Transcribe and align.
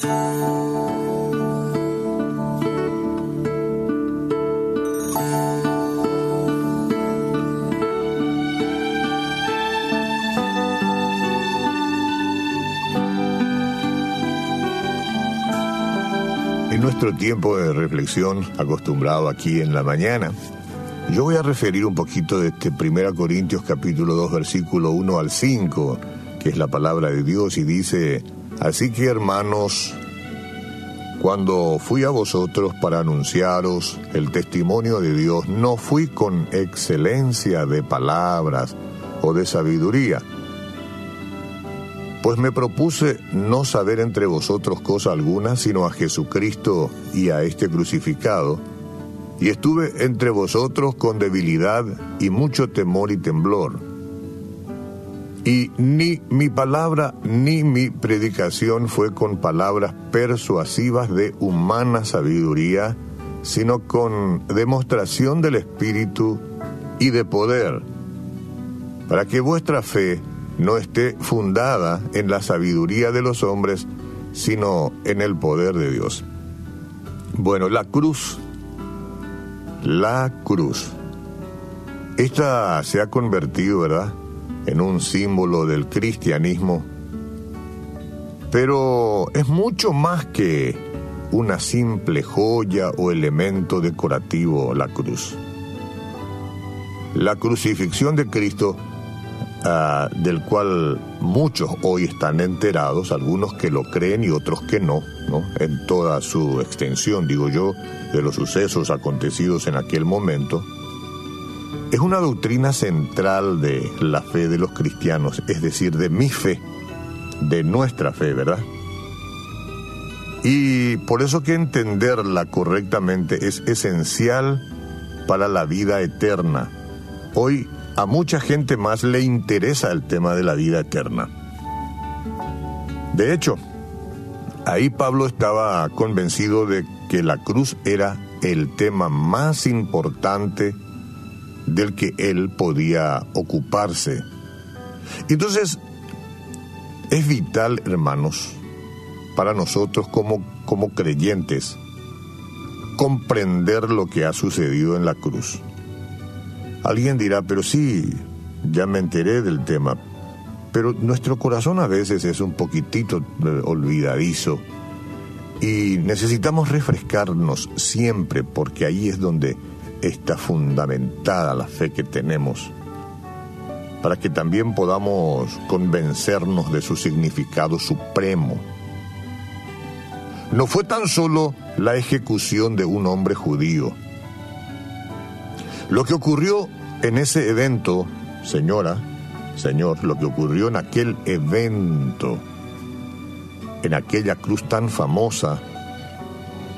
En 0.00 0.10
nuestro 16.80 17.12
tiempo 17.16 17.56
de 17.56 17.72
reflexión 17.72 18.44
acostumbrado 18.56 19.28
aquí 19.28 19.60
en 19.60 19.74
la 19.74 19.82
mañana, 19.82 20.30
yo 21.12 21.24
voy 21.24 21.34
a 21.34 21.42
referir 21.42 21.84
un 21.84 21.96
poquito 21.96 22.38
de 22.38 22.50
este 22.50 22.70
1 22.70 23.14
Corintios 23.16 23.62
capítulo 23.62 24.14
2 24.14 24.30
versículo 24.30 24.92
1 24.92 25.18
al 25.18 25.32
5, 25.32 25.98
que 26.38 26.50
es 26.50 26.56
la 26.56 26.68
palabra 26.68 27.10
de 27.10 27.24
Dios 27.24 27.58
y 27.58 27.64
dice, 27.64 28.22
así 28.60 28.90
que 28.90 29.06
hermanos, 29.06 29.94
cuando 31.20 31.78
fui 31.80 32.04
a 32.04 32.10
vosotros 32.10 32.72
para 32.80 33.00
anunciaros 33.00 33.98
el 34.14 34.30
testimonio 34.30 35.00
de 35.00 35.14
Dios, 35.14 35.48
no 35.48 35.76
fui 35.76 36.06
con 36.06 36.46
excelencia 36.52 37.66
de 37.66 37.82
palabras 37.82 38.76
o 39.22 39.32
de 39.32 39.44
sabiduría, 39.44 40.22
pues 42.22 42.38
me 42.38 42.52
propuse 42.52 43.18
no 43.32 43.64
saber 43.64 44.00
entre 44.00 44.26
vosotros 44.26 44.80
cosa 44.80 45.12
alguna, 45.12 45.56
sino 45.56 45.86
a 45.86 45.90
Jesucristo 45.90 46.90
y 47.14 47.30
a 47.30 47.42
este 47.42 47.68
crucificado, 47.68 48.60
y 49.40 49.48
estuve 49.48 50.04
entre 50.04 50.30
vosotros 50.30 50.94
con 50.96 51.18
debilidad 51.18 51.84
y 52.20 52.30
mucho 52.30 52.68
temor 52.68 53.10
y 53.10 53.16
temblor. 53.16 53.87
Y 55.48 55.70
ni 55.78 56.20
mi 56.28 56.50
palabra 56.50 57.14
ni 57.22 57.64
mi 57.64 57.88
predicación 57.88 58.86
fue 58.86 59.14
con 59.14 59.38
palabras 59.38 59.94
persuasivas 60.12 61.08
de 61.08 61.34
humana 61.38 62.04
sabiduría, 62.04 62.98
sino 63.40 63.78
con 63.78 64.46
demostración 64.48 65.40
del 65.40 65.54
Espíritu 65.54 66.38
y 66.98 67.08
de 67.08 67.24
poder, 67.24 67.80
para 69.08 69.24
que 69.24 69.40
vuestra 69.40 69.80
fe 69.80 70.20
no 70.58 70.76
esté 70.76 71.16
fundada 71.18 72.02
en 72.12 72.28
la 72.28 72.42
sabiduría 72.42 73.10
de 73.10 73.22
los 73.22 73.42
hombres, 73.42 73.86
sino 74.34 74.92
en 75.06 75.22
el 75.22 75.34
poder 75.34 75.74
de 75.76 75.90
Dios. 75.90 76.26
Bueno, 77.38 77.70
la 77.70 77.84
cruz 77.84 78.38
la 79.82 80.30
cruz. 80.44 80.90
Esta 82.18 82.82
se 82.82 83.00
ha 83.00 83.08
convertido, 83.08 83.80
¿verdad?, 83.80 84.12
en 84.68 84.82
un 84.82 85.00
símbolo 85.00 85.64
del 85.64 85.86
cristianismo, 85.86 86.84
pero 88.50 89.26
es 89.32 89.48
mucho 89.48 89.94
más 89.94 90.26
que 90.26 90.76
una 91.32 91.58
simple 91.58 92.22
joya 92.22 92.90
o 92.90 93.10
elemento 93.10 93.80
decorativo 93.80 94.74
la 94.74 94.88
cruz. 94.88 95.34
La 97.14 97.36
crucifixión 97.36 98.14
de 98.14 98.26
Cristo, 98.26 98.76
ah, 99.64 100.10
del 100.16 100.42
cual 100.42 101.00
muchos 101.20 101.70
hoy 101.82 102.04
están 102.04 102.40
enterados, 102.40 103.10
algunos 103.10 103.54
que 103.54 103.70
lo 103.70 103.84
creen 103.84 104.22
y 104.22 104.28
otros 104.28 104.60
que 104.62 104.80
no, 104.80 105.02
¿no? 105.30 105.42
En 105.60 105.86
toda 105.86 106.20
su 106.20 106.60
extensión, 106.60 107.26
digo 107.26 107.48
yo, 107.48 107.72
de 108.12 108.20
los 108.20 108.34
sucesos 108.34 108.90
acontecidos 108.90 109.66
en 109.66 109.76
aquel 109.76 110.04
momento, 110.04 110.62
es 111.90 112.00
una 112.00 112.18
doctrina 112.18 112.72
central 112.72 113.60
de 113.60 113.90
la 114.00 114.20
fe 114.22 114.48
de 114.48 114.58
los 114.58 114.72
cristianos, 114.72 115.42
es 115.48 115.62
decir, 115.62 115.96
de 115.96 116.10
mi 116.10 116.28
fe, 116.28 116.60
de 117.40 117.64
nuestra 117.64 118.12
fe, 118.12 118.34
¿verdad? 118.34 118.58
Y 120.44 120.98
por 120.98 121.22
eso 121.22 121.42
que 121.42 121.54
entenderla 121.54 122.46
correctamente 122.46 123.48
es 123.48 123.60
esencial 123.66 124.60
para 125.26 125.48
la 125.48 125.64
vida 125.64 126.00
eterna. 126.00 126.70
Hoy 127.34 127.68
a 127.96 128.06
mucha 128.06 128.38
gente 128.38 128.76
más 128.76 129.02
le 129.02 129.20
interesa 129.20 129.90
el 129.90 130.02
tema 130.02 130.34
de 130.34 130.44
la 130.44 130.54
vida 130.54 130.80
eterna. 130.80 131.28
De 133.14 133.32
hecho, 133.32 133.56
ahí 134.66 134.90
Pablo 134.90 135.26
estaba 135.26 135.88
convencido 135.88 136.66
de 136.66 136.84
que 137.08 137.22
la 137.22 137.38
cruz 137.38 137.76
era 137.84 138.16
el 138.42 138.76
tema 138.76 139.08
más 139.08 139.66
importante 139.66 140.74
del 141.74 141.94
que 141.94 142.14
él 142.18 142.50
podía 142.50 143.26
ocuparse. 143.34 144.22
Entonces, 145.28 145.78
es 147.10 147.26
vital, 147.26 147.82
hermanos, 147.86 148.52
para 149.36 149.54
nosotros 149.54 150.08
como, 150.08 150.44
como 150.64 150.90
creyentes, 150.90 151.76
comprender 152.96 153.90
lo 153.90 154.06
que 154.06 154.24
ha 154.24 154.32
sucedido 154.32 154.96
en 154.96 155.04
la 155.04 155.14
cruz. 155.14 155.60
Alguien 156.84 157.18
dirá, 157.18 157.42
pero 157.42 157.62
sí, 157.62 158.08
ya 158.70 158.86
me 158.86 158.98
enteré 158.98 159.42
del 159.42 159.64
tema, 159.64 159.96
pero 160.72 160.92
nuestro 160.92 161.38
corazón 161.38 161.78
a 161.78 161.86
veces 161.86 162.24
es 162.24 162.40
un 162.40 162.52
poquitito 162.52 163.18
eh, 163.18 163.60
olvidadizo 163.64 164.58
y 165.60 165.98
necesitamos 165.98 166.68
refrescarnos 166.68 167.68
siempre 167.76 168.44
porque 168.44 168.86
ahí 168.86 169.08
es 169.08 169.18
donde 169.18 169.56
está 170.02 170.36
fundamentada 170.36 171.54
la 171.54 171.66
fe 171.66 171.90
que 171.90 172.04
tenemos, 172.04 172.70
para 174.02 174.16
que 174.16 174.30
también 174.30 174.74
podamos 174.74 175.58
convencernos 175.68 176.72
de 176.72 176.82
su 176.82 176.96
significado 176.96 177.78
supremo. 177.78 178.56
No 180.52 180.66
fue 180.66 180.84
tan 180.84 181.08
solo 181.08 181.54
la 181.76 181.96
ejecución 181.96 182.76
de 182.76 182.84
un 182.84 183.06
hombre 183.06 183.34
judío. 183.34 183.92
Lo 185.90 186.04
que 186.04 186.14
ocurrió 186.14 186.68
en 187.02 187.18
ese 187.18 187.48
evento, 187.48 188.06
señora, 188.44 188.98
señor, 189.56 190.02
lo 190.04 190.18
que 190.18 190.26
ocurrió 190.26 190.68
en 190.68 190.76
aquel 190.76 191.16
evento, 191.26 192.38
en 193.82 193.94
aquella 193.94 194.36
cruz 194.36 194.66
tan 194.68 194.88
famosa 194.88 195.60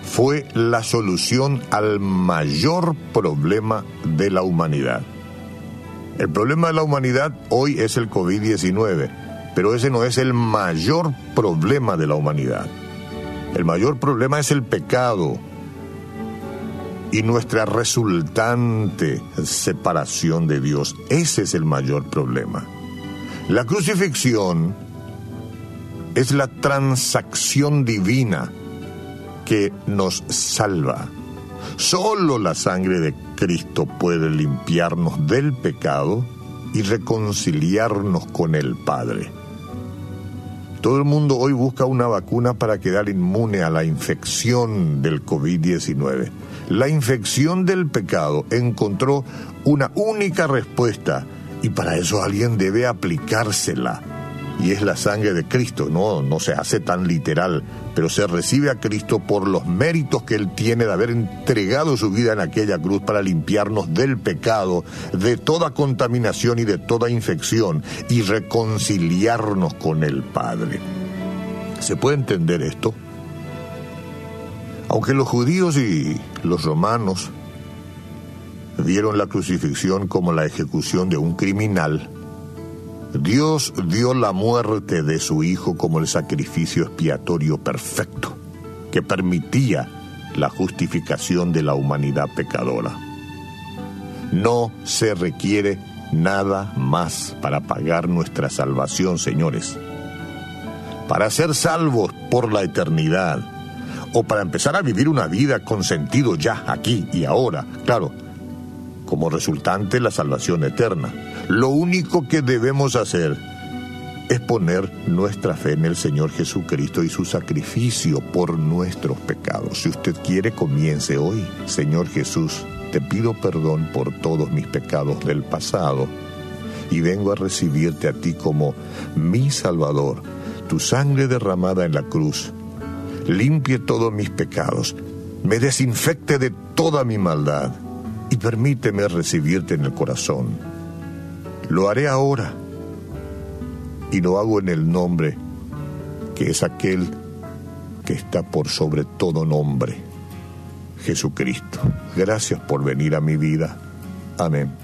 fue 0.03 0.47
la 0.55 0.83
solución 0.83 1.62
al 1.71 2.00
mayor 2.00 2.94
problema 3.12 3.84
de 4.05 4.31
la 4.31 4.43
humanidad. 4.43 5.03
El 6.19 6.28
problema 6.31 6.69
de 6.69 6.75
la 6.75 6.83
humanidad 6.83 7.33
hoy 7.49 7.78
es 7.78 7.97
el 7.97 8.10
COVID-19, 8.10 9.53
pero 9.55 9.75
ese 9.75 9.91
no 9.91 10.05
es 10.05 10.19
el 10.19 10.34
mayor 10.34 11.15
problema 11.34 11.97
de 11.97 12.06
la 12.06 12.15
humanidad. 12.15 12.66
El 13.55 13.65
mayor 13.65 13.99
problema 13.99 14.39
es 14.39 14.50
el 14.50 14.62
pecado 14.62 15.39
y 17.12 17.22
nuestra 17.22 17.65
resultante 17.65 19.22
separación 19.43 20.47
de 20.47 20.60
Dios. 20.60 20.94
Ese 21.09 21.43
es 21.43 21.55
el 21.55 21.65
mayor 21.65 22.09
problema. 22.09 22.66
La 23.49 23.65
crucifixión 23.65 24.75
es 26.15 26.33
la 26.33 26.49
transacción 26.49 27.84
divina 27.84 28.53
que 29.50 29.72
nos 29.88 30.22
salva. 30.28 31.09
Solo 31.75 32.38
la 32.38 32.55
sangre 32.55 33.00
de 33.00 33.12
Cristo 33.34 33.84
puede 33.84 34.31
limpiarnos 34.31 35.27
del 35.27 35.53
pecado 35.53 36.25
y 36.72 36.83
reconciliarnos 36.83 38.27
con 38.27 38.55
el 38.55 38.77
Padre. 38.77 39.33
Todo 40.81 40.99
el 40.99 41.05
mundo 41.05 41.37
hoy 41.37 41.53
busca 41.53 41.84
una 41.84 42.06
vacuna 42.06 42.55
para 42.55 42.78
quedar 42.78 43.09
inmune 43.09 43.62
a 43.62 43.71
la 43.71 43.83
infección 43.83 45.03
del 45.03 45.27
COVID-19. 45.27 46.31
La 46.69 46.89
infección 46.89 47.66
del 47.66 47.89
pecado 47.89 48.47
encontró 48.53 49.25
una 49.65 49.91
única 49.97 50.47
respuesta 50.47 51.27
y 51.60 51.71
para 51.71 51.97
eso 51.97 52.22
alguien 52.22 52.56
debe 52.56 52.87
aplicársela 52.87 54.00
y 54.62 54.72
es 54.72 54.82
la 54.82 54.97
sangre 54.97 55.32
de 55.32 55.44
Cristo. 55.44 55.88
No, 55.91 56.22
no 56.22 56.41
se 56.41 56.53
hace 56.53 56.81
tan 56.81 57.06
literal, 57.06 57.62
pero 57.94 58.09
se 58.09 58.26
recibe 58.26 58.71
a 58.71 58.81
Cristo 58.81 59.18
por 59.18 59.48
los 59.48 59.66
méritos 59.66 60.22
que 60.22 60.34
Él 60.34 60.54
tiene 60.54 60.84
de 60.84 60.92
haber 60.92 61.10
entregado 61.10 61.97
su 61.97 62.10
vida 62.10 62.33
en 62.33 62.41
aquella 62.41 62.78
cruz 62.78 63.03
para 63.03 63.22
limpiarnos 63.22 63.92
del 63.92 64.18
pecado, 64.18 64.84
de 65.12 65.36
toda 65.36 65.71
contaminación 65.71 66.59
y 66.59 66.65
de 66.65 66.78
toda 66.78 67.10
infección 67.10 67.83
y 68.09 68.22
reconciliarnos 68.22 69.74
con 69.74 70.04
el 70.04 70.22
Padre. 70.22 70.80
¿Se 71.80 71.97
puede 71.97 72.16
entender 72.16 72.62
esto? 72.62 72.95
Aunque 74.89 75.15
los 75.15 75.28
judíos 75.28 75.77
y 75.77 76.21
los 76.42 76.65
romanos 76.65 77.30
vieron 78.78 79.18
la 79.18 79.27
crucifixión 79.27 80.09
como 80.09 80.33
la 80.33 80.47
ejecución 80.47 81.09
de 81.09 81.16
un 81.16 81.36
criminal, 81.36 82.10
Dios 83.12 83.72
dio 83.89 84.15
la 84.15 84.33
muerte 84.33 85.03
de 85.03 85.18
su 85.18 85.42
Hijo 85.42 85.77
como 85.77 85.98
el 85.98 86.07
sacrificio 86.07 86.84
expiatorio 86.84 87.59
perfecto, 87.59 88.36
que 88.92 89.03
permitía 89.03 89.89
la 90.36 90.48
justificación 90.48 91.53
de 91.53 91.62
la 91.62 91.74
humanidad 91.74 92.28
pecadora. 92.36 92.97
No 94.30 94.71
se 94.84 95.15
requiere 95.15 95.78
nada 96.12 96.72
más 96.77 97.36
para 97.41 97.60
pagar 97.60 98.09
nuestra 98.09 98.48
salvación, 98.48 99.18
señores. 99.18 99.77
para 101.10 101.28
ser 101.28 101.57
salvos 101.57 102.12
por 102.30 102.53
la 102.53 102.62
eternidad 102.62 103.41
o 104.12 104.22
para 104.22 104.42
empezar 104.42 104.77
a 104.77 104.83
vivir 104.83 105.09
una 105.09 105.27
vida 105.27 105.65
con 105.65 105.83
sentido 105.83 106.36
ya, 106.36 106.62
aquí 106.68 107.09
y 107.12 107.24
ahora, 107.24 107.66
claro, 107.84 108.12
como 109.07 109.28
resultante 109.28 109.98
la 109.98 110.12
salvación 110.12 110.62
eterna. 110.62 111.12
Lo 111.50 111.68
único 111.70 112.28
que 112.28 112.42
debemos 112.42 112.94
hacer 112.94 113.36
es 114.28 114.38
poner 114.38 114.88
nuestra 115.08 115.56
fe 115.56 115.72
en 115.72 115.84
el 115.84 115.97
Señor 115.97 116.30
Jesucristo 116.30 117.02
y 117.02 117.08
su 117.08 117.24
sacrificio 117.24 118.20
por 118.20 118.56
nuestros 118.56 119.18
pecados. 119.18 119.82
Si 119.82 119.88
usted 119.88 120.14
quiere, 120.24 120.52
comience 120.52 121.18
hoy. 121.18 121.44
Señor 121.66 122.06
Jesús, 122.06 122.64
te 122.92 123.00
pido 123.00 123.34
perdón 123.34 123.88
por 123.92 124.16
todos 124.20 124.52
mis 124.52 124.68
pecados 124.68 125.26
del 125.26 125.42
pasado 125.42 126.06
y 126.88 127.00
vengo 127.00 127.32
a 127.32 127.34
recibirte 127.34 128.06
a 128.06 128.12
ti 128.12 128.34
como 128.34 128.72
mi 129.16 129.50
Salvador. 129.50 130.22
Tu 130.68 130.78
sangre 130.78 131.26
derramada 131.26 131.84
en 131.84 131.94
la 131.94 132.04
cruz 132.04 132.52
limpie 133.26 133.80
todos 133.80 134.12
mis 134.12 134.30
pecados, 134.30 134.94
me 135.42 135.58
desinfecte 135.58 136.38
de 136.38 136.52
toda 136.76 137.02
mi 137.02 137.18
maldad 137.18 137.72
y 138.30 138.36
permíteme 138.36 139.08
recibirte 139.08 139.74
en 139.74 139.86
el 139.86 139.94
corazón. 139.94 140.70
Lo 141.71 141.89
haré 141.89 142.09
ahora 142.09 142.53
y 144.11 144.21
lo 144.21 144.39
hago 144.39 144.59
en 144.59 144.69
el 144.69 144.91
nombre 144.91 145.39
que 146.34 146.51
es 146.51 146.65
aquel 146.65 147.09
que 148.05 148.13
está 148.13 148.43
por 148.43 148.69
sobre 148.69 149.05
todo 149.05 149.47
nombre, 149.47 149.97
Jesucristo. 151.05 151.78
Gracias 152.17 152.59
por 152.59 152.83
venir 152.83 153.15
a 153.15 153.21
mi 153.21 153.37
vida. 153.37 153.77
Amén. 154.37 154.79